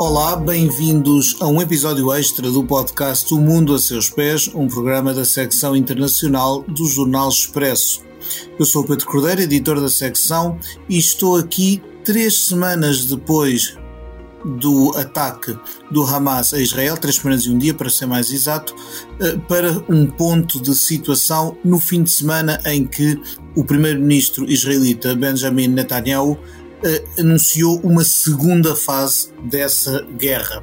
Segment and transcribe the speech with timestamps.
[0.00, 5.12] Olá, bem-vindos a um episódio extra do podcast O Mundo a Seus Pés, um programa
[5.12, 8.02] da secção internacional do Jornal Expresso.
[8.56, 10.56] Eu sou Pedro Cordeiro, editor da secção,
[10.88, 13.76] e estou aqui três semanas depois
[14.44, 15.58] do ataque
[15.90, 18.76] do Hamas a Israel, três semanas e um dia para ser mais exato,
[19.20, 23.20] eh, para um ponto de situação no fim de semana em que
[23.56, 26.38] o primeiro-ministro israelita Benjamin Netanyahu
[26.84, 30.62] eh, anunciou uma segunda fase dessa guerra.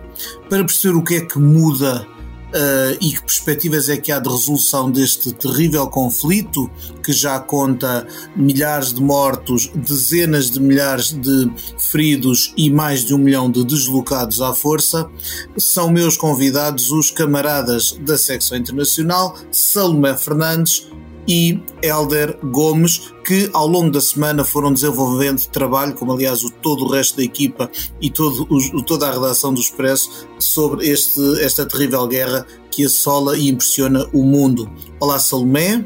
[0.50, 2.08] Para perceber o que é que muda
[2.56, 6.72] Uh, e que perspectivas é que há de resolução deste terrível conflito
[7.04, 13.18] que já conta milhares de mortos, dezenas de milhares de feridos e mais de um
[13.18, 15.10] milhão de deslocados à força,
[15.58, 20.88] são meus convidados os camaradas da secção internacional Salomé Fernandes
[21.28, 26.86] e Elder Gomes, que ao longo da semana foram desenvolvendo trabalho, como aliás o, todo
[26.86, 27.70] o resto da equipa
[28.02, 33.38] e todo, o, toda a redação do Expresso, sobre este, esta terrível guerra que assola
[33.38, 34.70] e impressiona o mundo.
[35.00, 35.84] Olá, Salomé.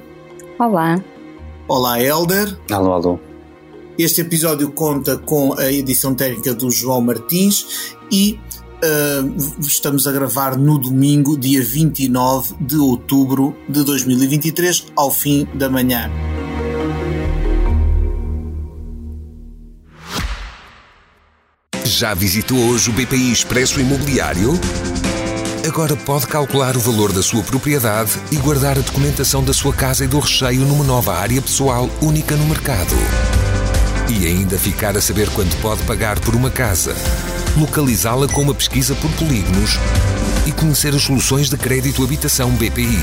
[0.60, 1.02] Olá.
[1.68, 2.58] Olá, Elder.
[2.72, 3.20] Alô, alô.
[3.98, 8.40] Este episódio conta com a edição técnica do João Martins e
[8.82, 15.70] Uh, estamos a gravar no domingo, dia 29 de outubro de 2023, ao fim da
[15.70, 16.10] manhã.
[21.84, 24.54] Já visitou hoje o BPI Expresso Imobiliário?
[25.68, 30.06] Agora pode calcular o valor da sua propriedade e guardar a documentação da sua casa
[30.06, 32.96] e do recheio numa nova área pessoal única no mercado.
[34.10, 36.96] E ainda ficar a saber quanto pode pagar por uma casa
[37.58, 39.72] localizá-la com uma pesquisa por polígonos
[40.48, 43.00] e conhecer as soluções de crédito habitação BPI.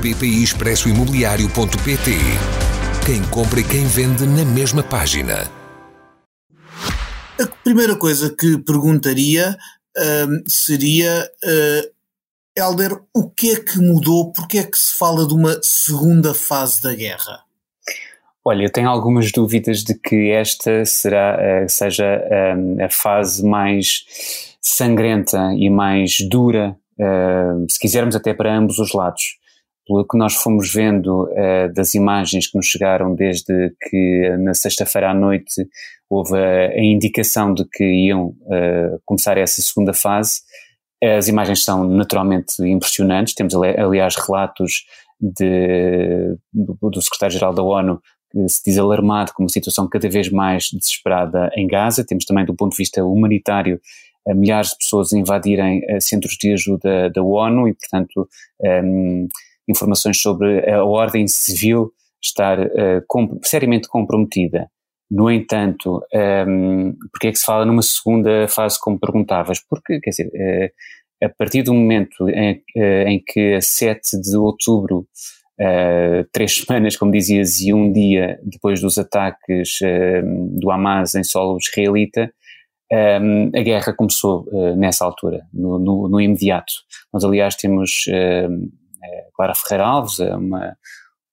[0.00, 2.10] BPI Expresso Imobiliário.pt
[3.06, 5.50] Quem compra e quem vende na mesma página.
[7.40, 9.56] A primeira coisa que perguntaria
[9.96, 11.92] uh, seria, uh,
[12.56, 14.32] Helder, o que é que mudou?
[14.32, 17.44] Porque é que se fala de uma segunda fase da guerra?
[18.44, 22.20] Olha, eu tenho algumas dúvidas de que esta será, uh, seja
[22.56, 24.04] um, a fase mais
[24.60, 29.38] sangrenta e mais dura, uh, se quisermos até para ambos os lados.
[29.86, 31.28] Pelo que nós fomos vendo
[31.74, 35.66] das imagens que nos chegaram desde que na sexta-feira à noite
[36.08, 38.32] houve a, indicação de que iam
[39.04, 40.40] começar essa segunda fase,
[41.02, 43.34] as imagens são naturalmente impressionantes.
[43.34, 44.84] Temos, aliás, relatos
[45.20, 48.00] de, do, do secretário-geral da ONU
[48.48, 52.04] se diz alarmado com uma situação cada vez mais desesperada em Gaza.
[52.04, 53.80] Temos também, do ponto de vista humanitário,
[54.26, 58.28] eh, milhares de pessoas invadirem eh, centros de ajuda da ONU e, portanto,
[58.60, 59.28] um, ehm,
[59.68, 64.68] informações sobre a ordem civil estar uh, seriamente comprometida.
[65.10, 69.60] No entanto, um, ehm, porque é que se fala numa segunda fase, como perguntavas?
[69.60, 74.36] Porque, quer dizer, uh, a partir do momento em, uh, em que a 7 de
[74.36, 75.06] outubro
[75.60, 81.22] Uh, três semanas, como dizias, e um dia depois dos ataques uh, do Hamas em
[81.22, 82.32] solo israelita,
[82.92, 86.72] um, a guerra começou uh, nessa altura, no, no, no, imediato.
[87.12, 88.04] Nós, aliás, temos
[89.34, 90.76] Clara Ferreira Alves, uma,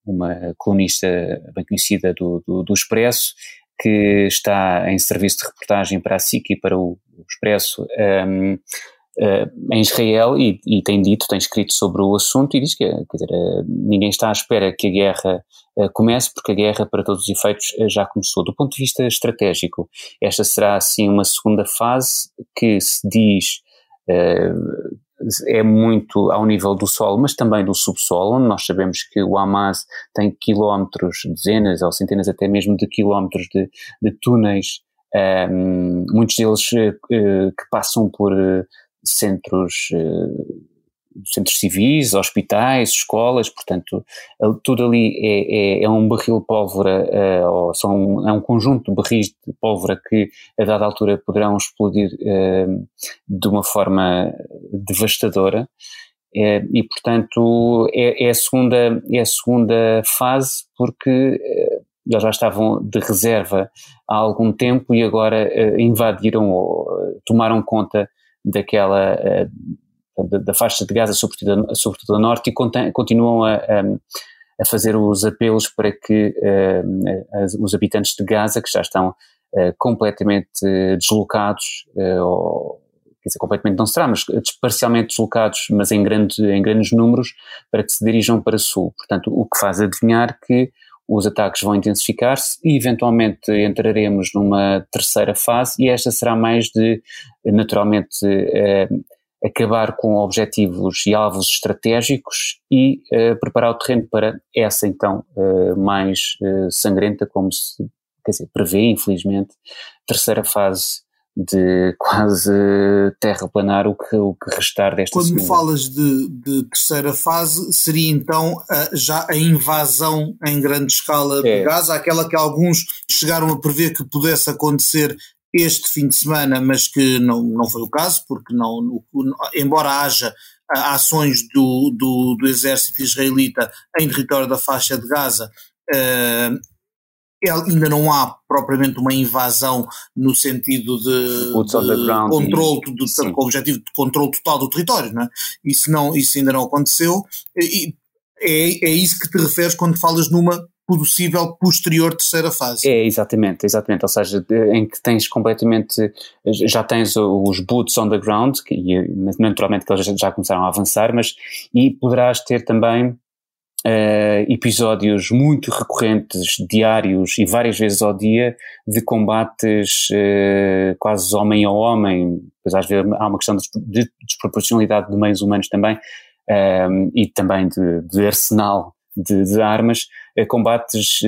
[0.05, 1.07] uma colunista
[1.53, 3.33] bem conhecida do, do, do, Expresso,
[3.79, 7.85] que está em serviço de reportagem para a SIC e para o, o Expresso.
[8.27, 8.57] Um,
[9.19, 12.85] uh, em Israel e, e, tem dito, tem escrito sobre o assunto e diz que
[12.85, 15.43] dizer, uh, ninguém está à espera que a guerra
[15.77, 18.43] uh, comece, porque a guerra, para todos os efeitos, já começou.
[18.43, 19.89] Do ponto de vista estratégico,
[20.21, 23.61] esta será, assim, uma segunda fase que se diz
[25.47, 29.37] é muito ao nível do solo, mas também do subsolo, onde nós sabemos que o
[29.37, 33.69] Hamas tem quilómetros, dezenas ou centenas até mesmo de quilómetros de,
[34.01, 34.79] de túneis,
[35.51, 38.31] um, muitos deles uh, que passam por
[39.03, 40.69] centros, eh,
[41.25, 44.05] centros civis, hospitais, escolas, portanto,
[44.63, 48.91] tudo ali é, é, é um barril de pólvora, eh, ou são, é um conjunto
[48.91, 50.29] de barris de pólvora que
[50.59, 52.67] a dada altura poderão explodir eh,
[53.27, 54.33] de uma forma
[54.71, 55.67] devastadora.
[56.33, 61.41] e portanto é, é, a segunda, é a segunda fase porque
[62.07, 63.69] eles já estavam de reserva
[64.07, 65.49] há algum tempo e agora
[65.79, 66.87] invadiram ou
[67.25, 68.07] tomaram conta
[68.43, 69.47] daquela eh,
[70.43, 75.69] da, faixa de Gaza, sobretudo, sobretudo a norte, e continuam a, a, fazer os apelos
[75.69, 80.49] para que uh, os habitantes de Gaza, que já estão uh, completamente
[80.99, 81.85] deslocados,
[82.21, 82.81] ou,
[83.23, 84.25] quer dizer, completamente não será, mas
[84.61, 87.29] parcialmente deslocados, mas em, grande, em grandes números,
[87.71, 88.93] para que se dirijam para sul.
[88.97, 90.69] Portanto, o que faz adivinhar que
[91.09, 97.01] os ataques vão intensificar-se e eventualmente entraremos numa terceira fase e esta será mais de,
[97.43, 98.87] naturalmente, eh,
[99.43, 105.73] acabar com objetivos e alvos estratégicos e eh, preparar o terreno para essa então eh,
[105.75, 107.89] mais eh, sangrenta, como se
[108.23, 109.55] quer dizer, prevê, infelizmente,
[110.05, 111.01] terceira fase
[111.35, 112.51] de quase
[113.19, 115.45] terraplanar o que, o que restar desta Quando segunda.
[115.45, 121.59] falas de, de, terceira fase, seria então a, já a invasão em grande escala é.
[121.59, 125.15] de Gaza, aquela que alguns chegaram a prever que pudesse acontecer
[125.53, 129.03] este fim de semana, mas que não, não foi o caso, porque não,
[129.55, 130.33] embora haja
[130.69, 135.49] ações do, do, do exército israelita em território da faixa de Gaza,
[135.91, 136.59] uh,
[137.47, 141.51] ainda não há propriamente uma invasão no sentido de, de
[142.29, 145.29] controle, de, de, com o objetivo de controle total do território, não é?
[145.63, 147.23] Isso, não, isso ainda não aconteceu
[147.57, 147.93] e
[148.41, 152.89] é, é isso que te referes quando falas numa possível posterior terceira fase.
[152.89, 154.43] É, exatamente, exatamente, ou seja,
[154.73, 156.11] em que tens completamente,
[156.45, 158.97] já tens os boots on the ground, e
[159.37, 161.35] naturalmente que eles já começaram a avançar, mas
[161.73, 163.15] e poderás ter também
[163.87, 171.63] Uh, episódios muito recorrentes, diários e várias vezes ao dia, de combates uh, quase homem
[171.63, 177.11] a homem, pois às vezes há uma questão de desproporcionalidade de meios humanos também, uh,
[177.15, 180.07] e também de, de arsenal de, de armas,
[180.49, 181.21] combates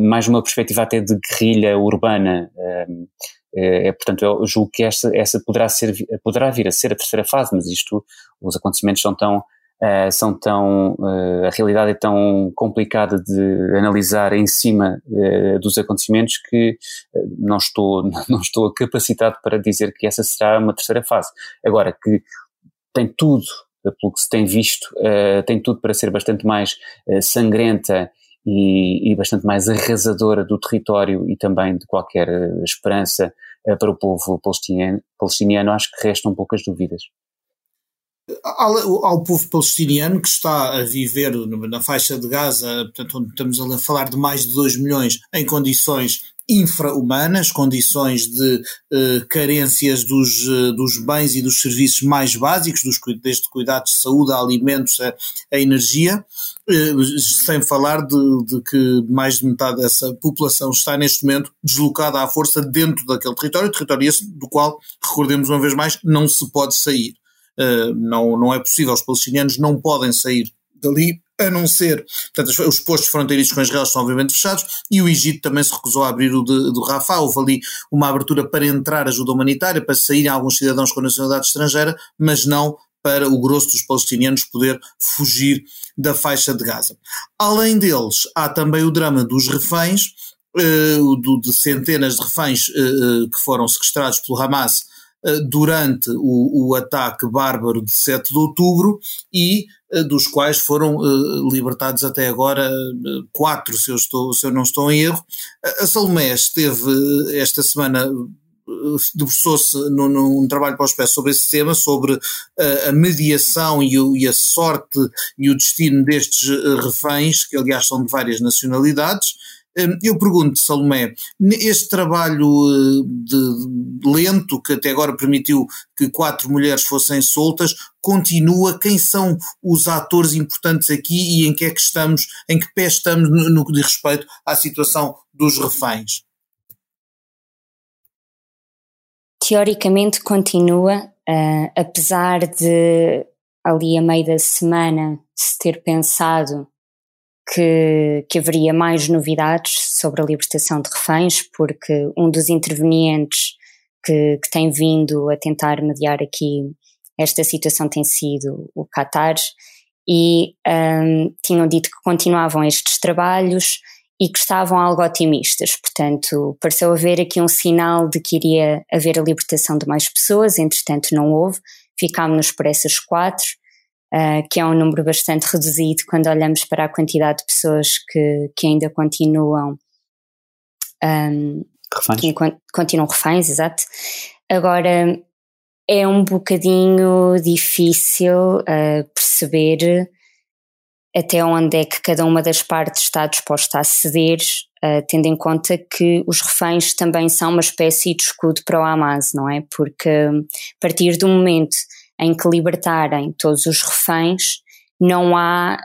[0.00, 2.50] mais numa perspectiva até de guerrilha urbana.
[3.56, 5.94] É, portanto, eu julgo que essa, essa poderá, ser,
[6.24, 8.04] poderá vir a ser a terceira fase, mas isto,
[8.40, 9.44] os acontecimentos são tão
[9.84, 15.76] uh, são tão, uh, a realidade é tão complicada de analisar em cima uh, dos
[15.76, 16.78] acontecimentos que
[17.38, 21.30] não estou, não estou capacitado para dizer que essa será uma terceira fase.
[21.64, 22.22] Agora, que
[22.92, 23.44] tem tudo,
[23.82, 24.88] pelo que se tem visto,
[25.46, 26.78] tem tudo para ser bastante mais
[27.20, 28.10] sangrenta
[28.46, 32.28] e, e, bastante mais arrasadora do território e também de qualquer
[32.62, 33.34] esperança
[33.78, 37.02] para o povo palestiniano, palestiniano, acho que restam poucas dúvidas
[38.42, 41.34] ao, ao, povo palestiniano que está a viver
[41.68, 45.44] na faixa de Gaza, portanto, onde estamos a falar de mais de 2 milhões em
[45.44, 48.56] condições infra-humanas, condições de
[48.92, 53.98] uh, carências dos, uh, dos bens e dos serviços mais básicos, dos, desde cuidados de
[53.98, 55.14] saúde, a alimentos, a,
[55.52, 56.24] a energia,
[56.68, 62.22] uh, sem falar de, de, que mais de metade dessa população está neste momento deslocada
[62.22, 66.50] à força dentro daquele território, território esse do qual, recordemos uma vez mais, não se
[66.50, 67.14] pode sair.
[67.58, 72.04] Uh, não, não é possível, os palestinianos não podem sair dali, a não ser,
[72.34, 76.04] portanto, os postos fronteiriços com Israel estão obviamente fechados e o Egito também se recusou
[76.04, 77.60] a abrir o de, do Rafah, houve ali
[77.90, 82.76] uma abertura para entrar ajuda humanitária, para saírem alguns cidadãos com nacionalidade estrangeira, mas não
[83.02, 85.64] para o grosso dos palestinianos poder fugir
[85.98, 86.96] da faixa de Gaza.
[87.38, 90.14] Além deles, há também o drama dos reféns,
[90.54, 94.93] do, de centenas de reféns uh, que foram sequestrados pelo Hamas eh,
[95.48, 99.00] durante o, o, ataque bárbaro de 7 de outubro
[99.32, 102.70] e eh, dos quais foram uh, libertados até agora
[103.32, 105.24] quatro, se eu, estou, se eu não estou em erro.
[105.80, 106.82] A Salomé esteve
[107.38, 108.06] esta semana
[109.14, 112.18] debruçou-se num, num, trabalho para os pés sobre esse tema, sobre
[112.88, 114.98] a mediação e, o, e, a sorte
[115.38, 116.48] e o destino destes
[116.82, 119.34] reféns, que aliás são de várias nacionalidades,
[120.02, 125.66] eu pergunto, Salomé, este trabalho eh, de lento que até agora permitiu
[125.96, 128.78] que quatro mulheres fossem soltas, continua?
[128.78, 132.86] Quem são os atores importantes aqui e em que é que estamos, em que pé
[132.86, 136.22] estamos no, no que diz respeito à situação dos reféns?
[139.46, 143.26] Teoricamente continua, uh, apesar de
[143.64, 146.68] ali a meio da semana se ter pensado
[147.52, 153.54] que, que haveria mais novidades sobre a libertação de reféns, porque um dos intervenientes
[154.04, 156.70] que, que tem vindo a tentar mediar aqui
[157.18, 159.36] esta situação tem sido o Qatar,
[160.06, 163.80] e um, tinham dito que continuavam estes trabalhos
[164.20, 165.76] e que estavam algo otimistas.
[165.76, 170.58] Portanto, pareceu haver aqui um sinal de que iria haver a libertação de mais pessoas,
[170.58, 171.58] entretanto, não houve.
[171.98, 173.46] Ficámos por essas quatro
[174.14, 178.50] uh, que é um número bastante reduzido quando olhamos para a quantidade de pessoas que,
[178.56, 179.76] que ainda continuam
[181.02, 182.20] um, reféns.
[182.20, 182.34] Que
[182.72, 183.82] continuam reféns, exato.
[184.50, 185.20] Agora,
[185.88, 190.10] é um bocadinho difícil uh, perceber
[191.16, 194.38] até onde é que cada uma das partes está disposta a ceder,
[194.84, 198.84] uh, tendo em conta que os reféns também são uma espécie de escudo para o
[198.84, 199.62] Hamas, não é?
[199.76, 200.32] Porque a
[200.80, 201.76] partir do momento
[202.18, 204.60] em que libertarem todos os reféns,
[205.00, 205.78] não há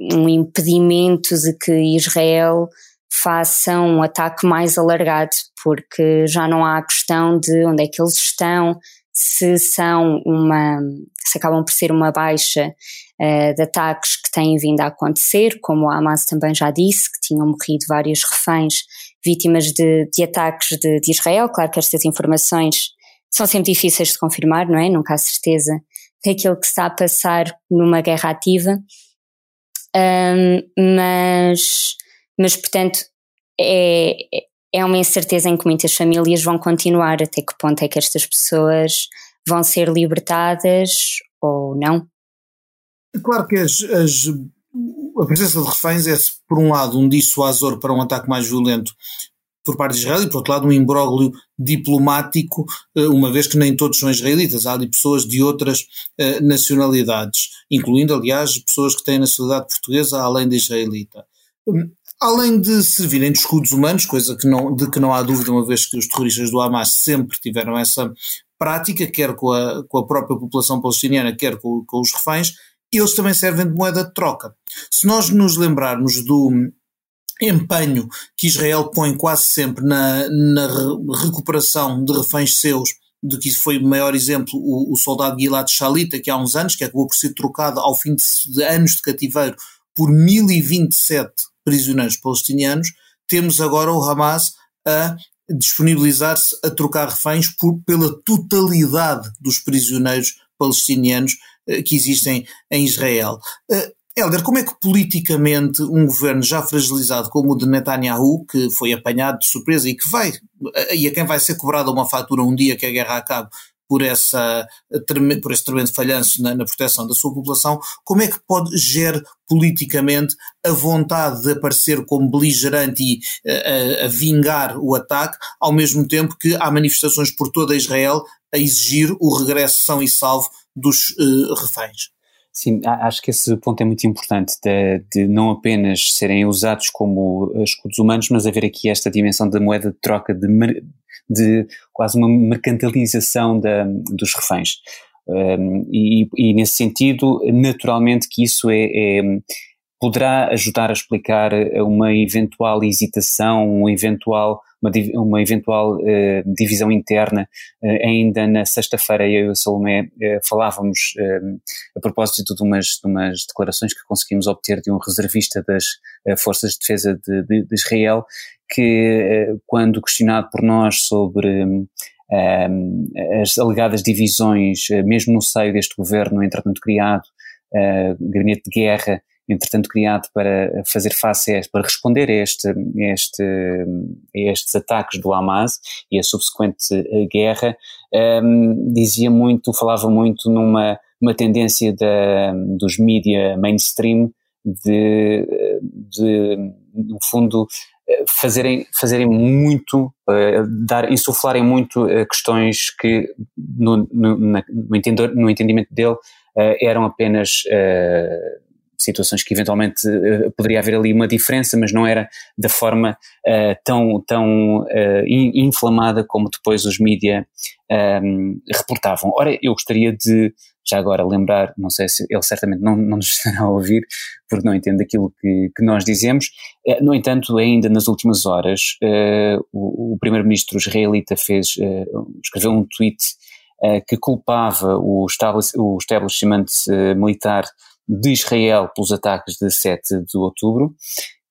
[0.00, 2.68] um impedimento de que Israel
[3.10, 5.30] faça um ataque mais alargado,
[5.62, 8.78] porque já não há a questão de onde é que eles estão,
[9.12, 10.80] se são uma,
[11.24, 12.74] se acabam por ser uma baixa
[13.20, 17.20] uh, de ataques que têm vindo a acontecer, como a Hamas também já disse, que
[17.20, 18.82] tinham morrido vários reféns
[19.24, 21.48] vítimas de, de ataques de, de, Israel.
[21.48, 22.93] Claro que estas informações
[23.34, 24.88] são sempre difíceis de confirmar, não é?
[24.88, 25.80] Nunca há certeza
[26.24, 28.78] daquilo que está a passar numa guerra ativa.
[29.96, 31.96] Um, mas,
[32.38, 33.00] mas, portanto,
[33.60, 34.16] é,
[34.72, 37.14] é uma incerteza em que muitas famílias vão continuar.
[37.14, 39.08] Até que ponto é que estas pessoas
[39.46, 42.06] vão ser libertadas ou não?
[43.16, 44.28] É claro que as, as,
[45.20, 46.16] a presença de reféns é,
[46.48, 48.92] por um lado, um dissuasor para um ataque mais violento
[49.64, 53.56] por parte de Israel e, por outro lado, um imbróglio diplomático, eh, uma vez que
[53.56, 55.86] nem todos são israelitas, há ali pessoas de outras
[56.18, 61.24] eh, nacionalidades, incluindo, aliás, pessoas que têm nacionalidade portuguesa além da israelita.
[61.66, 61.90] Hum,
[62.20, 65.66] além de servirem de escudos humanos, coisa que não, de que não há dúvida, uma
[65.66, 68.12] vez que os terroristas do Hamas sempre tiveram essa
[68.58, 72.54] prática, quer com a, com a própria população palestiniana, quer com, com os reféns,
[72.92, 74.54] eles também servem de moeda de troca.
[74.90, 76.50] Se nós nos lembrarmos do
[77.40, 80.68] empenho que Israel põe quase sempre na, na
[81.22, 82.90] recuperação de reféns seus,
[83.22, 86.76] de que foi o maior exemplo o, o soldado Gilad Shalita, que há uns anos,
[86.76, 88.22] que acabou por ser trocado ao fim de,
[88.52, 89.56] de anos de cativeiro
[89.94, 91.32] por 1027
[91.64, 92.88] prisioneiros palestinianos,
[93.26, 94.54] temos agora o Hamas
[94.86, 95.16] a
[95.48, 101.36] disponibilizar-se a trocar reféns por, pela totalidade dos prisioneiros palestinianos
[101.66, 103.38] eh, que existem em Israel.
[104.16, 108.70] Eh, Helder, como é que politicamente um governo já fragilizado como o de Netanyahu, que
[108.70, 110.32] foi apanhado de surpresa e que vai,
[110.92, 113.50] e a quem vai ser cobrada uma fatura um dia que a guerra acabe
[113.88, 114.66] por, essa,
[115.42, 119.20] por esse tremendo falhanço na, na, proteção da sua população, como é que pode gerar
[119.46, 126.08] politicamente a vontade de aparecer como beligerante e a, a, vingar o ataque, ao mesmo
[126.08, 131.10] tempo que há manifestações por toda Israel a exigir o regresso são e salvo dos
[131.10, 132.13] uh, reféns?
[132.56, 137.52] Sim, acho que esse ponto é muito importante, de, de, não apenas serem usados como
[137.64, 140.46] escudos humanos, mas haver aqui esta dimensão da moeda de troca, de,
[141.28, 144.76] de quase uma mercantilização da, dos reféns.
[145.26, 149.22] Um, e, e, nesse sentido, naturalmente que isso é, é,
[149.98, 157.48] poderá ajudar a explicar uma eventual hesitação, um eventual uma, uma eventual uh, divisão interna.
[157.82, 161.14] Uh, ainda na sexta-feira eu e a Salomé uh, falávamos
[161.96, 165.84] a propósito de umas, de umas declarações que conseguimos obter de um reservista das
[166.42, 168.26] Forças de Defesa de, de, de Israel,
[168.68, 171.86] que quando questionado por nós sobre um,
[173.40, 177.24] as alegadas divisões, mesmo no seio deste governo, entretanto criado,
[178.20, 183.42] gabinete de guerra, entretanto criado para fazer face a para responder a, este, a, este,
[183.42, 187.76] a estes ataques do Hamas e a subsequente eh, guerra,
[188.12, 194.30] um, ehm, dizia muito, falava muito numa uma tendência da, dos mídia mainstream
[194.64, 195.46] de,
[196.10, 196.56] de,
[196.94, 197.66] no fundo,
[198.08, 204.96] eh, fazerem, fazerem muito, uh, dar, insuflarem muito uh, questões que, no, no, na, no,
[204.96, 207.64] entendor, no entendimento dele, uh, eram apenas
[208.98, 213.76] situações que eventualmente uh, poderia haver ali uma diferença, mas não era da forma uh,
[213.84, 217.46] tão, tão uh, inflamada como depois os mídia
[217.90, 219.32] um, ehm, reportavam.
[219.36, 220.52] Ora, eu gostaria de,
[220.86, 224.02] já agora, lembrar, não sei se ele certamente não, não nos estará a ouvir,
[224.48, 226.50] porque não entende aquilo que, que nós dizemos,
[227.00, 228.96] no entanto, ainda nas últimas horas,
[229.72, 231.74] o, o primeiro-ministro israelita fez,
[232.42, 233.16] escreveu um tweet
[234.06, 235.26] que culpava o,
[235.76, 236.66] o establishment
[237.16, 237.64] militar
[238.08, 240.94] de Israel pelos ataques de 7 de outubro,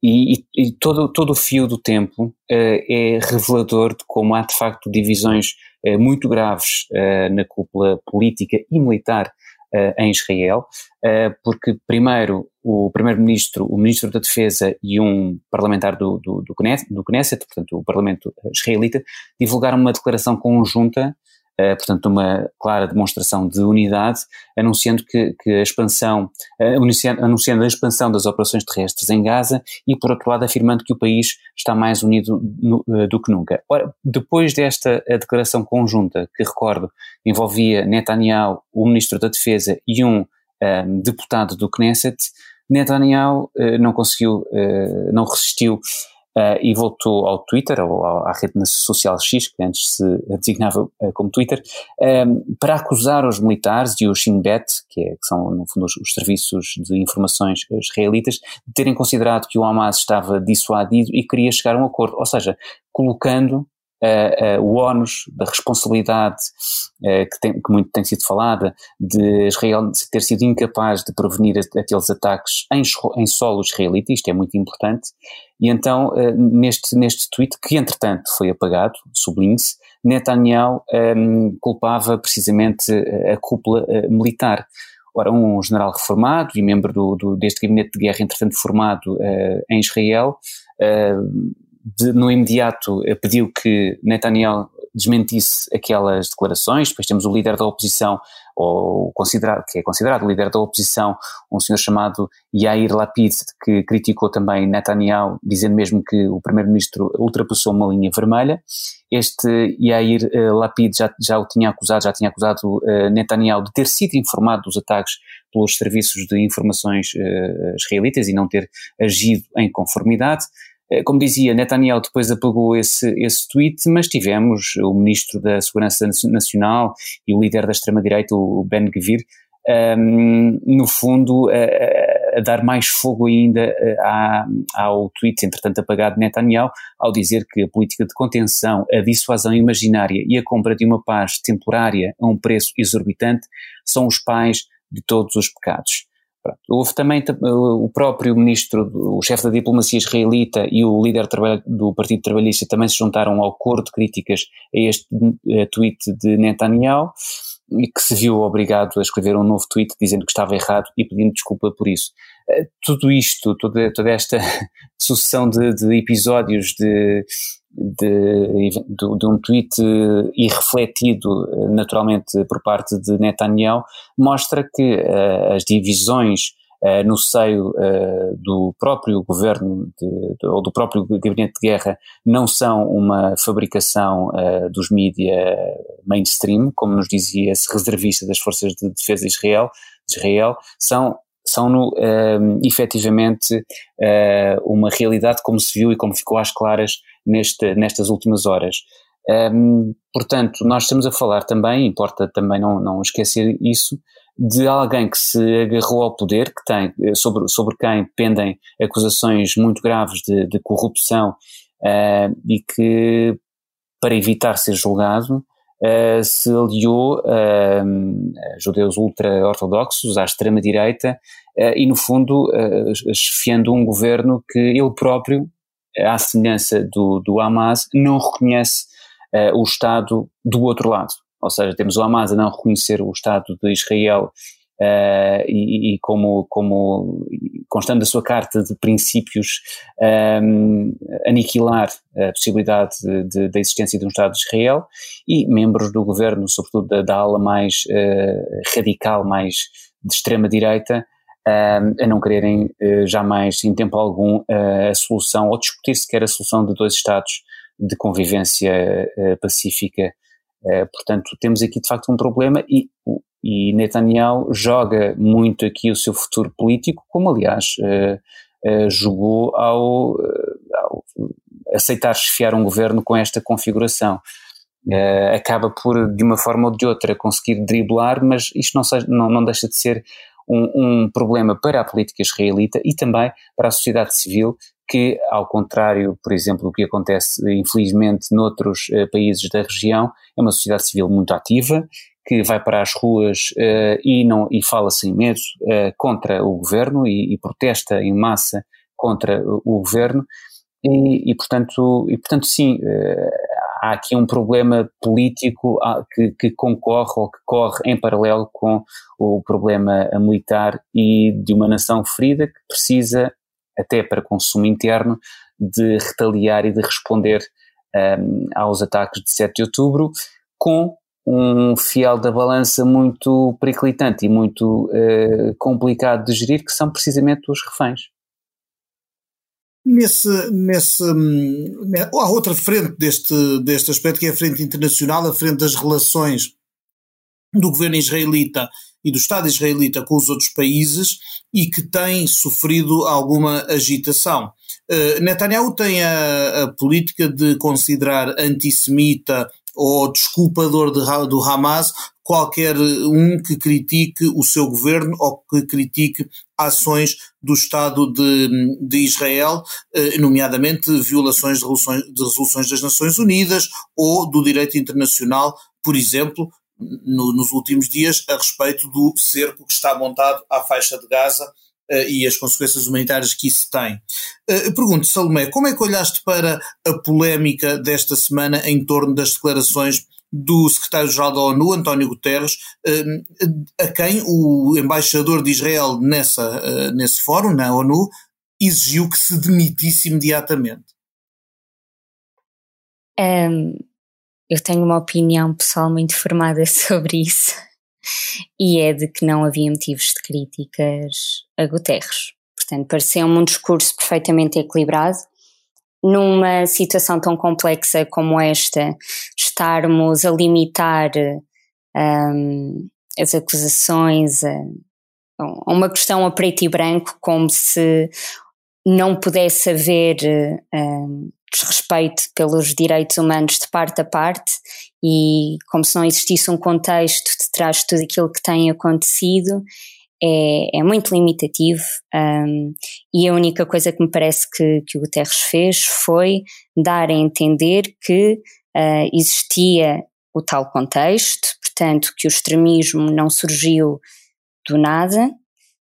[0.04, 4.54] e, e, todo, todo o fio do tempo uh, é revelador de como há de
[4.54, 5.54] facto divisões
[5.88, 9.32] uh, muito graves uh, na cúpula política e militar
[9.98, 10.68] em Israel,
[11.44, 16.94] porque primeiro o primeiro-ministro, o ministro da Defesa e um parlamentar do, do, do, Knesset,
[16.94, 19.04] do Knesset, portanto o parlamento israelita,
[19.40, 21.18] divulgaram uma declaração conjunta
[21.58, 24.22] portanto, uma clara demonstração de unidade,
[24.58, 26.30] anunciando que, que a expansão,
[26.60, 30.84] uh, anunciando, anunciando, a expansão das operações terrestres em Gaza e, por outro lado, afirmando
[30.84, 33.62] que o país está mais unido no, uh, do que nunca.
[33.70, 36.92] Ora, depois desta declaração conjunta, que recordo,
[37.26, 40.26] envolvia Netanyahu, o Ministro da Defesa e um
[41.04, 42.16] deputado do Knesset,
[42.70, 44.46] Netanyahu não conseguiu,
[45.12, 45.82] não resistiu
[46.38, 50.04] uh, e voltou ao Twitter, ou à rede social X, que antes se
[50.38, 51.62] designava uh, como Twitter,
[52.00, 55.66] um, ehm, para acusar os militares e o Shin Bet, que, é, que são no
[55.68, 58.36] fundo os, os, serviços de informações israelitas,
[58.68, 62.26] de terem considerado que o Hamas estava dissuadido e queria chegar a um acordo, ou
[62.26, 62.58] seja,
[62.92, 63.68] colocando
[64.04, 66.36] uh, uh, o ónus da responsabilidade
[67.02, 71.56] uh, que, tem, que, muito tem sido falada de Israel ter sido incapaz de prevenir
[71.78, 72.82] aqueles ataques em,
[73.18, 75.12] em solo israelita, isto é muito importante,
[75.60, 80.84] e então neste, neste tweet, que entretanto foi apagado, sublinhe-se, Netanyahu
[81.16, 82.92] um, culpava precisamente
[83.32, 84.68] a cúpula militar.
[85.16, 89.64] Ora, um general reformado e membro do, do, deste gabinete de guerra, entretanto formado uh,
[89.70, 90.38] em Israel,
[90.82, 97.58] uh, de, no imediato eh, pediu que Netanyahu desmentisse aquelas declarações, depois temos o líder
[97.58, 98.20] da oposição,
[98.56, 101.18] ou considerado, que é considerado líder da oposição,
[101.52, 107.74] um senhor chamado Yair Lapid, que criticou também Netanyahu, dizendo mesmo que o primeiro-ministro ultrapassou
[107.74, 108.62] uma linha vermelha.
[109.12, 113.74] Este Yair uh, Lapid já, já o tinha acusado, já tinha acusado uh, Netanyahu de
[113.74, 115.14] ter sido informado dos ataques
[115.52, 117.12] pelos serviços de informações
[117.76, 118.68] israelitas e não ter
[119.00, 120.46] agido em conformidade.
[120.94, 126.08] Eh, como dizia, Netanyahu depois apagou esse, esse tweet, mas tivemos o ministro da Segurança
[126.26, 126.94] Nacional
[127.28, 129.26] e o líder da extrema-direita, o Ben Gvir,
[129.68, 134.46] um, ehm, no fundo, a, a, dar mais fogo ainda eh, à,
[134.76, 136.70] ao tweet, entretanto apagado de Netanyahu,
[137.00, 141.02] ao dizer que a política de contenção, a dissuasão imaginária e a compra de uma
[141.04, 143.48] paz temporária a um preço exorbitante
[143.86, 146.06] são os pais de todos os pecados.
[146.70, 151.28] Houve também o próprio ministro, o chefe da diplomacia israelita e o líder
[151.66, 154.42] do Partido Trabalhista também se juntaram ao coro de críticas
[154.76, 155.08] a este
[155.50, 157.12] eh, tweet de Netanyahu
[157.72, 161.06] e que se viu obrigado a escrever um novo tweet dizendo que estava errado e
[161.06, 162.12] pedindo desculpa por isso.
[162.50, 164.38] Eh, tudo isto, toda, toda esta
[165.00, 167.26] sucessão de, de episódios de,
[167.74, 169.82] de, de, de, um tweet
[170.36, 173.84] irrefletido naturalmente por parte de Netanyahu
[174.18, 176.52] mostra que uh, as divisões
[176.84, 182.48] uh, no seio uh, do próprio governo de, ou do próprio gabinete de guerra não
[182.48, 184.30] são uma fabricação
[184.72, 185.56] dos mídia
[186.06, 189.70] mainstream, como nos dizia esse reservista das forças de defesa de Israel,
[190.08, 191.94] de Israel são são no,
[192.64, 193.66] efetivamente
[194.64, 196.94] uma realidade como se viu e como ficou às claras
[197.26, 198.78] neste, nestas últimas horas.
[199.30, 203.98] Um, portanto, nós estamos a falar também, importa também não, não esquecer isso,
[204.38, 209.82] de alguém que se agarrou ao poder, que tem, sobre, sobre quem pendem acusações muito
[209.82, 211.36] graves de, de corrupção
[211.82, 213.38] uh, e que,
[214.02, 215.38] para evitar ser julgado,
[215.84, 221.20] uh, se aliou uh, a judeus ultra-ortodoxos, à extrema-direita,
[221.58, 222.52] uh, e, no fundo,
[223.14, 225.48] chefiando um governo que ele próprio
[226.00, 228.86] à semelhança do, do Hamas, não reconhece
[229.34, 231.14] uh, o Estado do outro lado.
[231.42, 234.32] Ou seja, temos o Hamas a não reconhecer o Estado de Israel
[234.80, 237.28] uh, e, e, como, como
[237.68, 239.62] constando da sua carta de princípios
[240.00, 240.92] um, ehm,
[241.28, 242.96] aniquilar a possibilidade
[243.52, 244.86] da existência de um Estado de Israel
[245.28, 249.56] e membros do governo, sobretudo da, da ala mais uh, radical, mais
[250.04, 251.06] de extrema direita,
[251.46, 256.28] a não quererem uh, jamais, em tempo algum, uh, a solução, ou discutir sequer a
[256.28, 257.44] solução de dois Estados
[257.78, 260.14] de convivência uh, pacífica.
[260.94, 262.88] portanto, temos aqui de facto um problema e,
[263.44, 267.76] e Netanyahu joga muito aqui o seu futuro político, como aliás
[268.88, 270.16] jogou ao,
[270.74, 271.04] ao,
[271.74, 274.22] aceitar chefiar um governo com esta configuração.
[275.36, 279.30] acaba por, de uma forma ou de outra, conseguir driblar, mas isto não, seja, não,
[279.30, 280.02] não deixa de ser
[280.48, 285.48] um, um problema para a política israelita e também para a sociedade civil, que, ao
[285.48, 290.88] contrário, por exemplo, do que acontece infelizmente noutros uh, países da região, é uma sociedade
[290.88, 291.88] civil muito ativa,
[292.26, 296.58] que vai para as ruas uh, e, não, e fala sem medo uh, contra o
[296.58, 300.26] governo e, e, protesta em massa contra o, governo.
[300.84, 302.80] E, e, portanto, e, portanto, sim,
[303.84, 305.78] há aqui um problema político
[306.14, 308.82] que, que, concorre ou que corre em paralelo com
[309.20, 313.34] o problema militar e de uma nação ferida que precisa,
[313.78, 315.20] até para consumo interno,
[315.60, 317.42] de retaliar e de responder
[317.94, 320.12] um, aos ataques de 7 de outubro
[320.58, 320.96] com
[321.28, 327.52] um fiel da balança muito periclitante e muito uh, complicado de gerir, que são precisamente
[327.52, 328.13] os reféns.
[329.86, 335.34] Nesse, nesse, hum, há outra frente deste, deste aspecto, que é a frente internacional, a
[335.34, 336.54] frente das relações
[337.54, 338.70] do governo israelita
[339.04, 341.20] e do Estado israelita com os outros países
[341.54, 344.52] e que tem sofrido alguma agitação.
[344.90, 351.92] Uh, Netanyahu tem a, a, política de considerar antissemita ou desculpador de, do Hamas
[352.24, 358.98] qualquer um que critique o seu governo ou que critique ações do Estado de, de
[359.00, 359.62] Israel,
[359.94, 365.98] eh, nomeadamente violações de resoluções, de resoluções das Nações Unidas ou do direito internacional, por
[365.98, 371.08] exemplo, no, nos últimos dias, a respeito do cerco que está montado à faixa de
[371.08, 371.46] Gaza
[371.92, 373.96] e as consequências humanitárias que isso tem.
[374.50, 379.34] Uh, pergunto, Salomé, como é que olhaste para a polémica desta semana em torno das
[379.34, 382.54] declarações do secretário-geral da ONU, António Guterres,
[382.88, 388.10] uh, a quem o embaixador de Israel nessa, nesse fórum, na ONU,
[388.60, 390.94] exigiu que se demitisse imediatamente?
[393.20, 393.78] Um,
[394.50, 397.54] eu tenho uma opinião pessoal muito formada sobre isso
[398.60, 402.34] e é de que não havia motivos de críticas a Guterres.
[402.56, 405.18] Portanto, pareceu-me um discurso perfeitamente equilibrado.
[406.04, 408.96] Numa situação tão complexa como esta,
[409.38, 411.12] estarmos a limitar
[411.96, 414.54] um, as acusações a,
[415.40, 418.10] a, uma questão a preto e branco, como se
[418.86, 420.18] não pudesse haver
[420.74, 424.54] um, desrespeito pelos direitos humanos de parte a parte
[425.04, 429.64] e como se não existisse um contexto trás de tudo aquilo que tem acontecido
[430.24, 431.84] é, é muito limitativo
[432.16, 432.74] um,
[433.14, 436.44] e a única coisa que me parece que, que o Guterres fez foi
[436.78, 438.40] dar a entender que
[438.76, 440.02] uh, existia
[440.34, 444.00] o tal contexto, portanto que o extremismo não surgiu
[444.68, 445.30] do nada,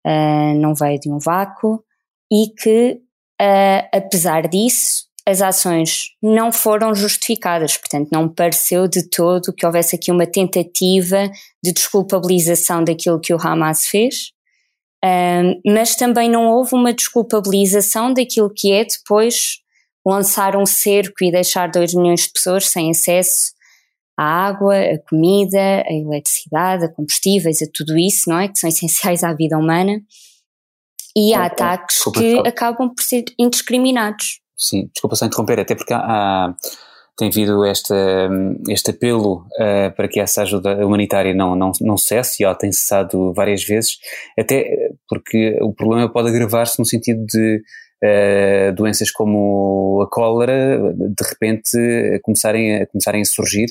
[0.06, 1.84] uh, não veio de um vácuo
[2.32, 3.02] e que
[3.40, 9.94] uh, apesar disso as ações não foram justificadas, portanto, não pareceu de todo que houvesse
[9.94, 11.30] aqui uma tentativa
[11.62, 14.32] de desculpabilização daquilo que o Hamas fez,
[15.04, 19.58] um, mas também não houve uma desculpabilização daquilo que é depois
[20.04, 23.52] lançar um cerco e deixar 2 milhões de pessoas sem acesso
[24.16, 28.48] à água, à comida, à eletricidade, a combustíveis, a tudo isso, não é?
[28.48, 30.00] Que são essenciais à vida humana.
[31.16, 34.41] E há ataques que acabam por ser indiscriminados.
[34.56, 36.54] Sim, desculpa só interromper, até porque há,
[37.16, 37.94] tem havido este,
[38.68, 42.72] este apelo uh, para que essa ajuda humanitária não, não, não cesse, e ela tem
[42.72, 43.98] cessado várias vezes,
[44.38, 47.62] até porque o problema pode agravar-se no sentido de
[48.02, 53.66] uh, doenças como a cólera, de repente, começarem a, começarem a surgir.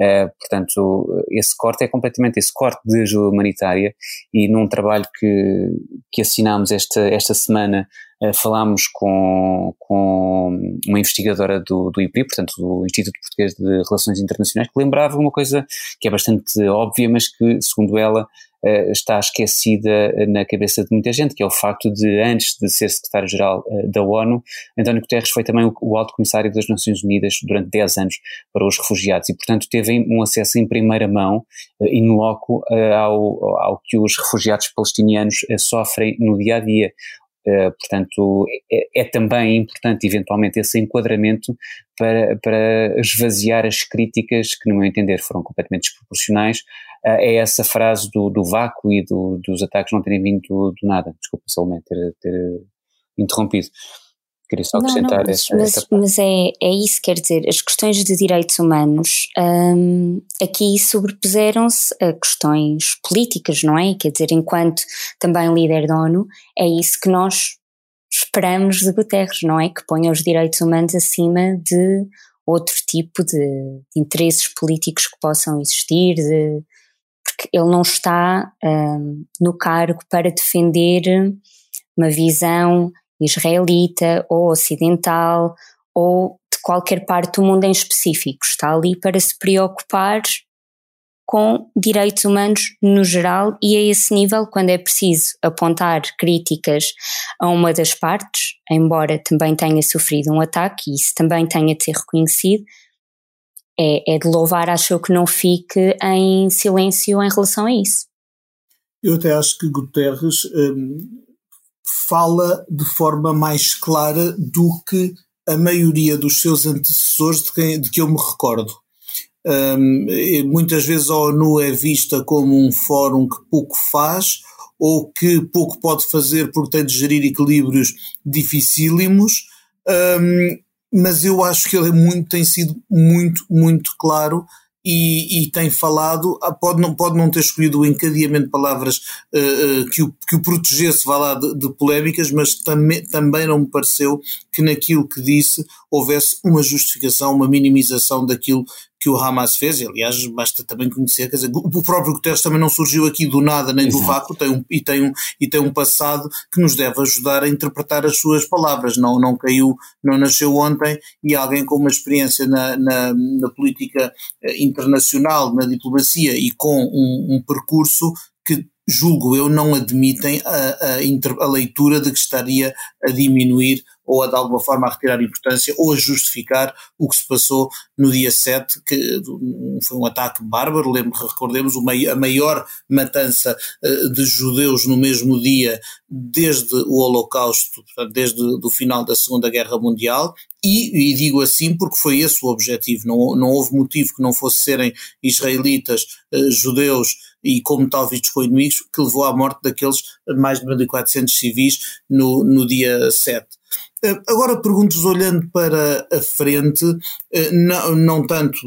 [0.00, 3.92] Uh, portanto, esse corte é completamente esse corte de ajuda humanitária
[4.32, 5.70] e num trabalho que,
[6.12, 7.84] que assinámos esta, esta semana eh,
[8.34, 14.70] falámos com, com uma investigadora do, do IPRI, portanto do Instituto Português de Relações Internacionais,
[14.72, 15.66] que lembrava uma coisa
[16.00, 18.26] que é bastante óbvia, mas que, segundo ela,
[18.60, 22.68] Uh, está esquecida na cabeça de muita gente, que é o facto de, antes de
[22.68, 24.42] ser secretário-geral da ONU,
[24.76, 28.16] António Guterres foi também o, alto comissário das Nações Unidas durante 10 anos
[28.52, 31.46] para os refugiados e, portanto, teve um acesso em primeira mão,
[31.80, 36.92] in loco, ao, ao que os refugiados palestinianos sofrem no dia a dia.
[37.48, 41.56] Uh, portanto, é, é, também importante, eventualmente, esse enquadramento
[41.96, 46.62] para, para esvaziar as críticas que, no meu entender, foram completamente desproporcionais
[47.04, 50.86] é essa frase do, do vácuo e do, dos ataques não terem vindo do, do
[50.86, 51.14] nada.
[51.20, 52.60] Desculpa, Salomé, ter, ter
[53.16, 53.68] interrompido.
[54.48, 57.46] Queria só acrescentar não, não, mas, essa, mas, essa mas, é, é isso, quer dizer,
[57.46, 63.94] as questões de direitos humanos um, aqui sobrepuseram-se a questões políticas, não é?
[63.94, 64.82] Quer dizer, enquanto
[65.18, 66.26] também líder da ONU,
[66.58, 67.58] é isso que nós
[68.10, 69.68] esperamos de Guterres, não é?
[69.68, 72.06] Que ponha os direitos humanos acima de
[72.46, 73.38] outro tipo de,
[73.94, 76.62] de interesses políticos que possam existir, de,
[77.22, 81.34] porque ele não está um, no cargo para defender
[81.94, 85.54] uma visão israelita ou ocidental
[85.94, 88.44] ou de qualquer parte do mundo em específico.
[88.44, 90.22] Está ali para se preocupar
[91.28, 96.94] com direitos humanos no geral e a esse nível, quando é preciso apontar críticas
[97.38, 101.84] a uma das partes, embora também tenha sofrido um ataque e isso também tenha de
[101.84, 102.64] ser reconhecido,
[103.78, 108.06] é, é de louvar, acho eu, que não fique em silêncio em relação a isso.
[109.02, 111.24] Eu até acho que Guterres hum,
[111.88, 115.14] fala de forma mais clara do que
[115.48, 118.72] a maioria dos seus antecessores de, quem, de que eu me recordo.
[119.46, 120.06] Um,
[120.46, 124.40] muitas vezes a ONU é vista como um fórum que pouco faz
[124.78, 129.46] ou que pouco pode fazer porque tem de gerir equilíbrios dificílimos,
[130.20, 130.58] um,
[130.92, 134.44] mas eu acho que ele é muito, tem sido muito, muito claro
[134.90, 139.02] e, e, tem falado, ah, pode não, pode não ter escolhido o encadeamento de palavras
[139.34, 143.46] uh, uh, que, o, que o protegesse, vá lá, de, de polémicas, mas tam, também
[143.46, 144.18] não me pareceu
[144.50, 148.64] que naquilo que disse houvesse uma justificação, uma minimização daquilo
[149.00, 152.58] que o Hamas fez, e aliás basta também conhecer, quer dizer, o próprio Guterres também
[152.58, 154.02] não surgiu aqui do nada nem Exato.
[154.02, 157.42] do vácuo, tem um, e, tem um, e tem um passado que nos deve ajudar
[157.42, 161.90] a interpretar as suas palavras, não, não caiu, não nasceu ontem, e alguém com uma
[161.90, 168.12] experiência na, na, na política eh, internacional, na diplomacia e com um, um percurso
[168.44, 172.74] que julgo eu, não admitem a, a, a, leitura de que estaria
[173.06, 177.16] a diminuir ou a de alguma forma a retirar importância ou a justificar o que
[177.16, 179.20] se passou no dia 7, que
[179.84, 186.74] foi um ataque bárbaro, recordemos a maior matança eh, de judeus no mesmo dia desde
[186.74, 192.20] o Holocausto, desde o final da Segunda Guerra Mundial, e, e, digo assim porque foi
[192.20, 194.92] esse o objetivo, não, não houve motivo que não fosse serem
[195.22, 200.02] israelitas, eh, judeus e como tal vistos como inimigos, que levou à morte daqueles
[200.36, 203.57] mais de 1.400 civis no, no dia 7.
[204.02, 206.84] Eh, agora pergunto-vos, olhando para a frente,
[207.32, 208.58] eh, não, não tanto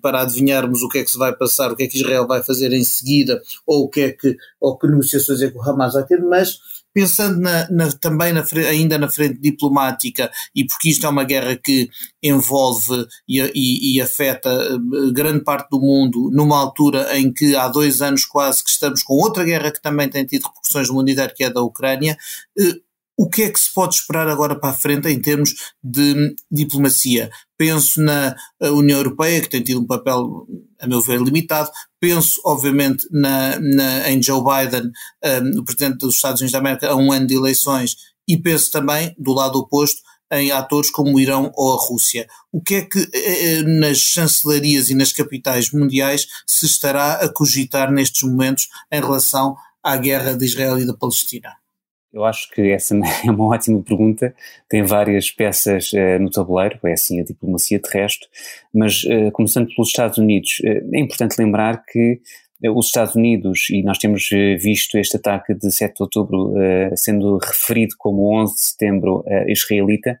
[0.00, 2.42] para adivinharmos o que é que se vai passar, o que é que Israel vai
[2.42, 5.92] fazer em seguida, ou o que é que, ou que negociações é que o Hamas
[5.92, 6.58] vai ter, mas
[6.92, 11.56] pensando na, na, também na, ainda na frente diplomática, e porque isto é uma guerra
[11.56, 11.90] que
[12.22, 17.68] envolve e, e, e, afeta eh, grande parte do mundo, numa altura em que há
[17.68, 21.10] dois anos quase que estamos com outra guerra que também tem tido repercussões no mundo
[21.10, 22.16] inteiro, que é da Ucrânia,
[23.20, 25.54] o que é que se pode esperar agora para a frente em termos
[25.84, 27.30] de diplomacia?
[27.58, 30.46] Penso na União Europeia, que tem tido um papel,
[30.80, 31.70] a meu ver, limitado.
[32.00, 34.90] Penso, obviamente, na, na em Joe Biden,
[35.22, 37.94] um, o presidente dos Estados Unidos da América, a um ano de eleições.
[38.26, 40.00] E penso também, do lado oposto,
[40.32, 42.26] em atores como o Irão ou a Rússia.
[42.50, 47.28] O que é que eh, eh, nas chancelarias e nas capitais mundiais se estará a
[47.30, 49.54] cogitar nestes momentos em relação
[49.84, 51.59] à guerra de Israel e da Palestina?
[52.12, 52.94] Eu acho que essa
[53.24, 54.34] é uma ótima pergunta.
[54.68, 58.28] Tem várias peças uh, no tabuleiro, é assim a diplomacia terrestre,
[58.74, 62.20] mas uh, começando pelos Estados Unidos, uh, é importante lembrar que
[62.76, 64.28] os Estados Unidos, e nós temos
[64.60, 66.52] visto este ataque de 7 de outubro
[66.94, 70.20] sendo referido como 11 de setembro israelita,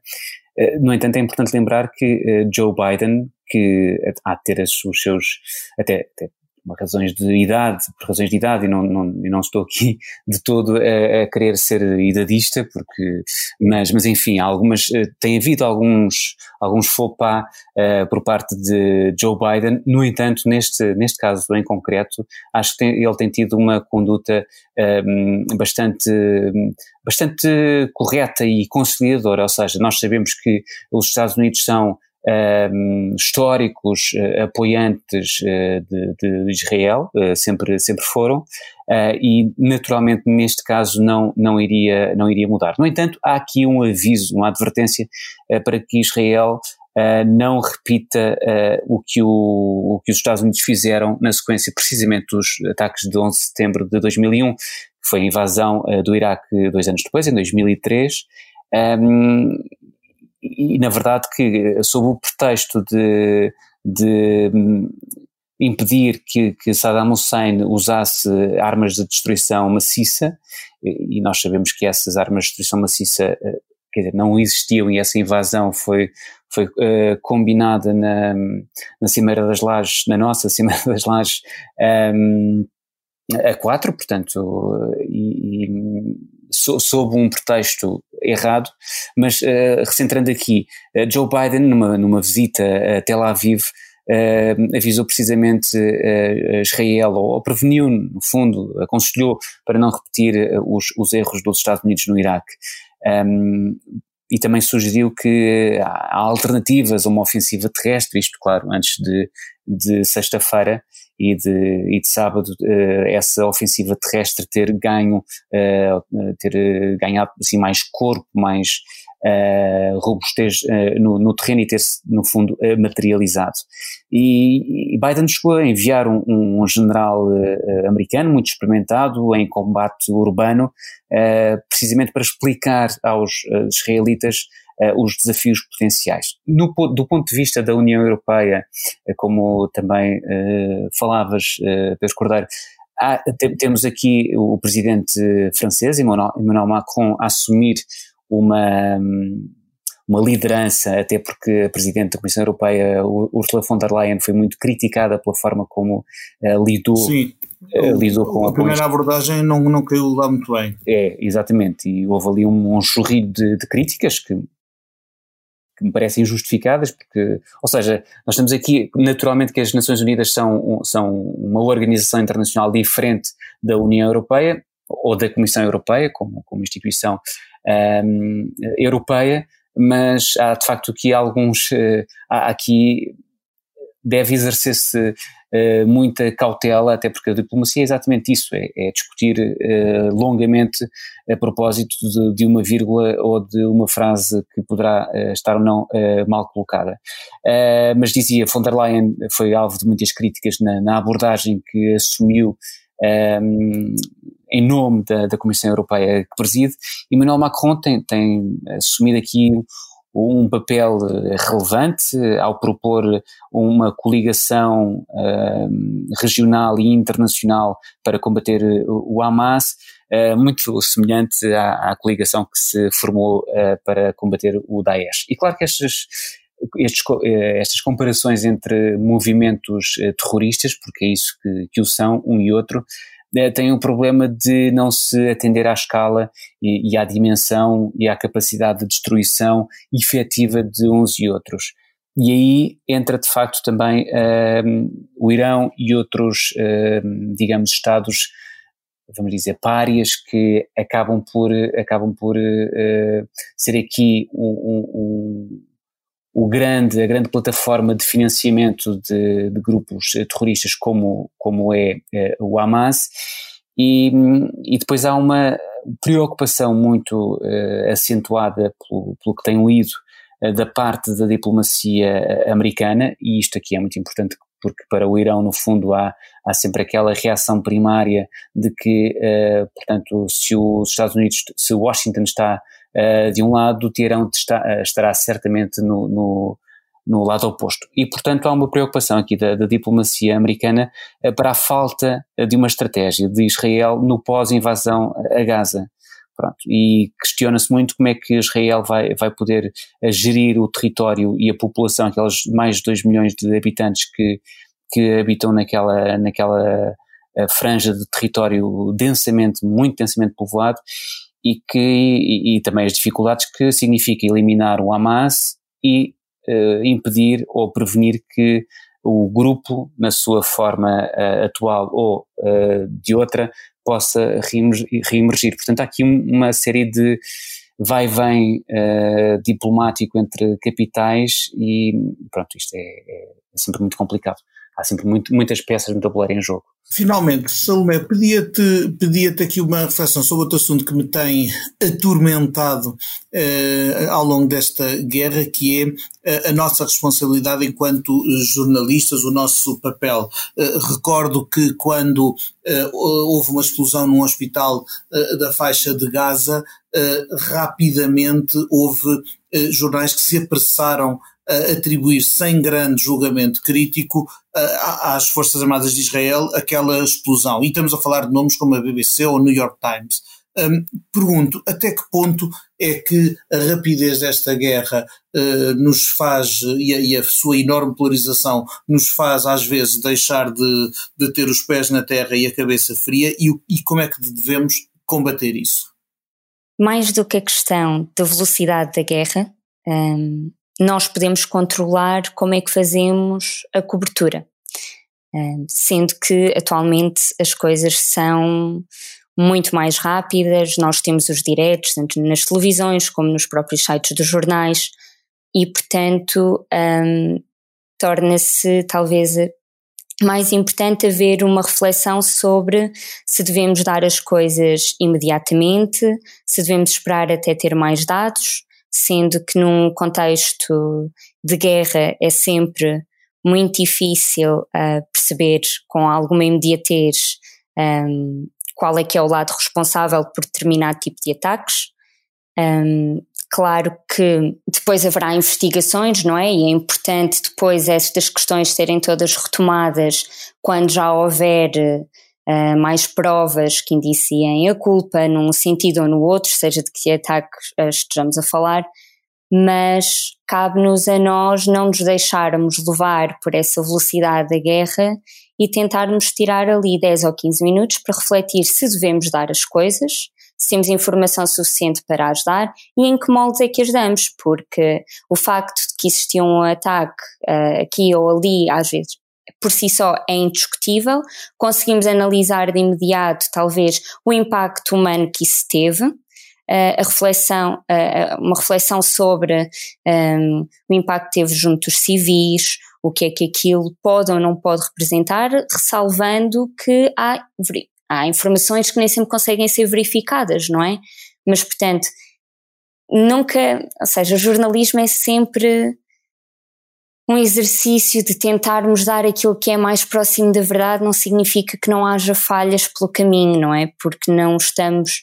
[0.80, 5.40] no entanto, é importante lembrar que Joe Biden, que há de ter os seus,
[5.78, 6.30] até, até
[6.78, 10.76] razões de idade, por razões de idade, e não, não, não estou aqui de todo
[10.76, 13.22] a, a, querer ser idadista, porque,
[13.60, 17.44] mas, mas enfim, algumas, eh, tem havido alguns, alguns faux pas
[17.76, 22.78] uh, por parte de Joe Biden, no entanto, neste, neste caso em concreto, acho que
[22.78, 24.46] tem, ele tem tido uma conduta
[24.78, 26.10] um, eh, bastante,
[27.04, 31.98] bastante correta e conciliadora, ou seja, nós sabemos que os Estados Unidos são
[33.16, 38.44] históricos uh, apoiantes uh, de, de, Israel, uh, sempre, sempre foram,
[39.22, 42.74] e naturalmente neste caso não, não, iria, não iria mudar.
[42.76, 45.08] No entanto, há aqui um aviso, uma advertência
[45.64, 46.58] para que Israel
[47.24, 48.36] não repita
[48.88, 53.16] o, que o, o que os Estados Unidos fizeram na sequência precisamente dos ataques de
[53.16, 54.60] 11 de setembro de 2001, que
[55.04, 58.24] foi a invasão do Iraque dois anos depois, em 2003,
[58.74, 59.56] um,
[60.42, 63.52] e, na verdade que sob o pretexto de,
[63.84, 64.50] de
[65.60, 70.38] impedir que, que, Saddam Hussein usasse armas de destruição maciça,
[70.82, 73.60] e nós sabemos que essas armas de destruição maciça eh,
[73.94, 76.10] dizer, não existiam e essa invasão foi,
[76.48, 81.42] foi uh, combinada na, na Cimeira das Lajes, na nossa Cimeira das Lajes,
[82.14, 82.66] um,
[83.34, 85.68] a quatro, portanto, e, e
[86.50, 88.70] sob um pretexto errado,
[89.16, 92.64] mas uh, recentrando aqui, uh, Joe Biden, numa, numa visita
[92.98, 93.62] a Tel Aviv,
[94.08, 95.76] uh, avisou precisamente
[96.62, 101.84] Israel, ou, ou, preveniu, no fundo, aconselhou para não repetir os, os erros dos Estados
[101.84, 102.52] Unidos no Iraque.
[103.06, 103.78] Um,
[104.30, 109.28] e também sugeriu que há alternativas a uma ofensiva terrestre, isto, claro, antes de,
[109.66, 110.84] de sexta-feira,
[111.20, 117.58] e de, e de sábado uh, essa ofensiva terrestre ter ganho, uh, ter ganhado assim
[117.58, 118.78] mais corpo, mais
[119.24, 123.58] uh, robustez uh, no, no, terreno e ter-se, no fundo, uh, materializado.
[124.10, 127.28] E, e, Biden chegou a enviar um, um general
[127.86, 130.72] americano muito experimentado em combate urbano,
[131.68, 133.30] precisamente para explicar aos
[133.72, 134.46] israelitas
[134.80, 136.36] uh, os desafios potenciais.
[136.46, 138.64] No, do ponto de vista da União Europeia,
[139.08, 141.56] uh, como também uh, falavas,
[142.00, 142.46] Pedro Cordeiro,
[143.00, 143.22] há,
[143.58, 145.20] temos aqui o presidente
[145.54, 147.76] francês, Emmanuel Macron, a assumir
[148.28, 148.98] uma,
[150.10, 154.56] uma liderança, até porque a Presidente da Comissão Europeia, Ursula von der Leyen, foi muito
[154.58, 156.04] criticada pela forma como
[156.42, 157.32] uh, lidou, Sim.
[157.74, 160.76] Uh, lidou com a, a primeira abordagem não, não caiu lá muito bem.
[160.86, 164.34] É, exatamente, e houve ali um, um chorrido de, de críticas que
[165.80, 170.32] que me parecem injustificadas, porque, ou seja, nós estamos aqui, naturalmente que as Nações Unidas
[170.32, 173.30] são, são uma organização internacional diferente
[173.62, 177.18] da União Europeia, ou da Comissão Europeia, como, como instituição
[178.04, 183.14] um, europeia, mas há de facto aqui alguns, uh, há aqui
[184.02, 185.10] deve exercer-se
[185.54, 190.86] uh, muita cautela, até porque a diplomacia é exatamente isso, é, é discutir uh, longamente
[191.30, 195.62] a propósito de, de, uma vírgula ou de uma frase que poderá uh, estar ou
[195.62, 195.86] não
[196.26, 196.98] mal colocada.
[197.96, 202.56] mas dizia, von der Leyen foi alvo de muitas críticas na, na abordagem que assumiu
[203.42, 203.94] um,
[204.52, 206.74] em nome da, da, Comissão Europeia que preside,
[207.10, 209.50] e Emmanuel Macron tem, tem assumido aqui
[210.14, 213.04] um papel eh, relevante ao propor
[213.52, 219.76] uma coligação uh, regional e internacional para combater o Hamas,
[220.12, 225.26] uh, muito semelhante à, à, coligação que se formou uh, para combater o Daesh.
[225.28, 226.06] E claro que estas,
[226.76, 227.04] estes,
[227.56, 232.84] estas comparações entre movimentos terroristas, porque é isso que, que o são, um e outro,
[233.54, 238.08] tem o um problema de não se atender à escala e, e, à dimensão e
[238.08, 241.72] à capacidade de destruição efetiva de uns e outros.
[242.16, 248.30] E aí entra de facto também uh, o Irão e outros, uh, digamos, Estados,
[249.16, 255.62] vamos dizer, párias, que acabam por, acabam por uh, ser aqui um, um
[256.32, 261.96] o grande, a grande plataforma de financiamento de, de grupos eh, terroristas como, como é,
[262.14, 263.08] é o Hamas,
[263.76, 264.12] e,
[264.64, 265.58] e, depois há uma
[266.02, 269.90] preocupação muito uh, acentuada pelo, pelo, que tenho lido
[270.44, 275.18] uh, da parte da diplomacia americana, e isto aqui é muito importante porque para o
[275.18, 276.14] Irão, no fundo, há,
[276.44, 282.22] há sempre aquela reação primária de que, uh, portanto, se os Estados Unidos, se Washington
[282.22, 282.60] está
[282.96, 286.58] uh, de um lado, o Teherão está, uh, estará certamente no, no,
[287.06, 287.86] no, lado oposto.
[287.96, 290.90] E, portanto, há uma preocupação aqui da, da diplomacia americana
[291.36, 295.86] para a falta de uma estratégia de Israel no pós-invasão a Gaza.
[296.40, 299.70] Pronto, e questiona-se muito como é que Israel vai, vai poder
[300.02, 304.40] eh, gerir o território e a população, aqueles mais de 2 milhões de habitantes que,
[304.90, 306.94] que habitam naquela, naquela
[307.36, 310.80] eh, franja de território densamente, muito densamente povoado,
[311.44, 316.14] e, que, e, e também as dificuldades que significa eliminar o Hamas e
[316.48, 318.66] uh, impedir ou prevenir que
[319.02, 323.50] o grupo, na sua forma uh, atual ou uh, de outra,
[323.84, 324.40] possa
[325.10, 325.56] reemergir.
[325.56, 327.18] Portanto, há aqui uma série de
[327.78, 331.94] vai vem uh, diplomático entre capitais e
[332.30, 333.24] pronto, isto é, é,
[333.54, 334.36] é sempre muito complicado.
[334.80, 336.64] Há sempre muito, muitas peças no tabuleiro em jogo.
[336.92, 341.48] Finalmente, Salomé, pedia-te pedia aqui uma reflexão sobre outro assunto que me tem
[341.80, 342.88] atormentado
[343.32, 349.78] uh, ao longo desta guerra, que é uh, a nossa responsabilidade enquanto jornalistas, o nosso
[349.78, 350.28] papel.
[350.56, 352.34] Uh, recordo que quando
[352.92, 354.84] houve uma explosão num hospital
[355.38, 356.62] da faixa de Gaza,
[357.48, 359.22] rapidamente houve
[359.70, 361.18] jornais que se apressaram
[361.72, 364.26] atribuir sem grande julgamento crítico
[365.02, 367.62] às Forças Armadas de Israel aquela explosão.
[367.62, 370.22] E estamos a falar de nomes como a BBC ou o New York Times.
[370.58, 376.92] Um, pergunto até que ponto é que a rapidez desta guerra uh, nos faz, e
[376.92, 381.62] a, e a, sua enorme polarização, nos faz às vezes deixar de, de ter os
[381.62, 384.74] pés na terra e a cabeça fria, e, e como é que devemos
[385.06, 385.90] combater isso?
[386.78, 389.54] Mais do que a questão da velocidade da guerra,
[389.86, 390.50] um,
[390.80, 394.46] nós podemos controlar como é que fazemos a cobertura.
[395.68, 398.82] Sendo que atualmente as coisas são
[399.38, 404.26] muito mais rápidas, nós temos os diretos, tanto nas televisões como nos próprios sites dos
[404.26, 404.90] jornais,
[405.54, 407.42] e portanto um,
[407.98, 409.36] torna-se talvez
[410.22, 412.92] mais importante haver uma reflexão sobre
[413.26, 416.06] se devemos dar as coisas imediatamente,
[416.44, 421.10] se devemos esperar até ter mais dados, sendo que num contexto
[421.42, 423.04] de guerra é sempre
[423.44, 427.38] muito difícil uh, perceber com alguma imediatez
[427.78, 431.92] um, qual é que é o lado responsável por determinado tipo de ataques.
[432.58, 436.52] Um, claro que depois haverá investigações, não é?
[436.52, 441.70] E é importante depois estas questões serem todas retomadas quando já houver
[442.48, 447.10] uh, mais provas que indiciem a culpa num sentido ou no outro, seja de que
[447.10, 448.84] ataque uh, estejamos a falar,
[449.52, 455.16] mas cabe-nos a nós não nos deixarmos levar por essa velocidade da guerra
[455.58, 460.30] e tentarmos tirar ali 10 ou 15 minutos para refletir se devemos dar as coisas,
[460.56, 465.02] se temos informação suficiente para ajudar e em que moldes é que as damos, porque
[465.28, 469.18] o facto de que existia um ataque uh, aqui ou ali, às vezes,
[469.60, 471.22] por si só é indiscutível,
[471.56, 476.14] conseguimos analisar de imediato, talvez, o impacto humano que isso teve, uh,
[476.68, 479.68] a reflexão, uh, uma reflexão sobre
[480.06, 484.38] um, o impacto que teve junto dos civis, o que é que aquilo pode ou
[484.38, 487.44] não pode representar, ressalvando que há
[488.10, 490.98] há informações que nem sempre conseguem ser verificadas, não é?
[491.46, 492.08] Mas, portanto,
[493.08, 495.96] nunca, ou seja, o jornalismo é sempre
[497.30, 501.88] um exercício de tentarmos dar aquilo que é mais próximo da verdade, não significa que
[501.88, 503.92] não haja falhas pelo caminho, não é?
[504.02, 505.22] Porque não estamos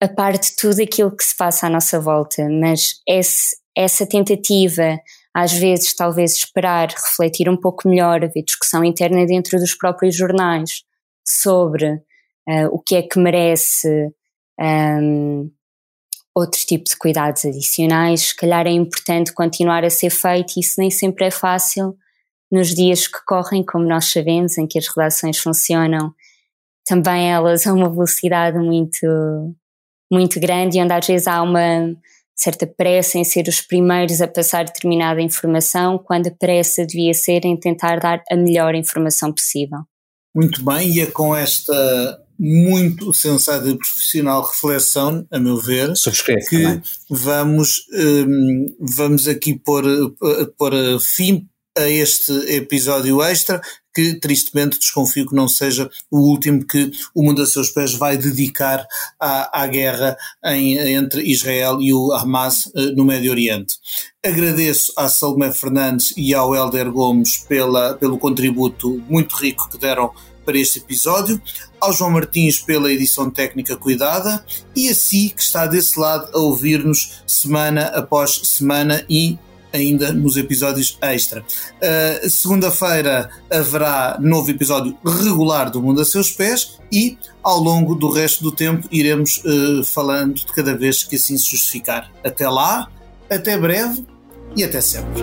[0.00, 4.96] a par de tudo aquilo que se passa à nossa volta, mas esse, essa tentativa,
[5.34, 10.84] às vezes, talvez esperar, refletir um pouco melhor, haver discussão interna dentro dos próprios jornais,
[11.26, 14.08] sobre uh, o que é que merece
[14.60, 15.50] um,
[16.34, 18.28] outros tipos de cuidados adicionais.
[18.28, 21.96] Se calhar é importante continuar a ser feito e isso nem sempre é fácil
[22.50, 26.14] nos dias que correm, como nós sabemos, em que as redações funcionam
[26.84, 29.54] também elas a uma velocidade muito,
[30.12, 31.94] muito grande e onde às vezes há uma
[32.36, 37.44] certa pressa em ser os primeiros a passar determinada informação, quando a pressa devia ser
[37.44, 39.78] em tentar dar a melhor informação possível.
[40.34, 45.92] Muito bem, e é com esta muito sensata e profissional reflexão, a meu ver,
[46.48, 46.82] que também.
[47.10, 49.84] vamos, um, vamos aqui pôr,
[50.58, 53.60] pôr fim a este episódio extra,
[53.94, 58.16] que tristemente desconfio que não seja o último que o mundo a seus pés vai
[58.16, 58.86] dedicar
[59.20, 63.76] à, à guerra em, entre Israel e o Hamas uh, no Médio Oriente.
[64.24, 70.12] Agradeço à Salomé Fernandes e ao Helder Gomes pela, pelo contributo muito rico que deram
[70.44, 71.40] para este episódio,
[71.84, 76.38] ao João Martins pela edição técnica cuidada e a si que está desse lado a
[76.38, 79.38] ouvir-nos semana após semana e
[79.70, 81.42] ainda nos episódios extra.
[81.42, 88.08] Uh, Segunda-feira haverá novo episódio regular do Mundo a Seus Pés e ao longo do
[88.08, 92.10] resto do tempo iremos uh, falando de cada vez que assim se justificar.
[92.24, 92.88] Até lá,
[93.28, 94.06] até breve
[94.56, 95.22] e até sempre.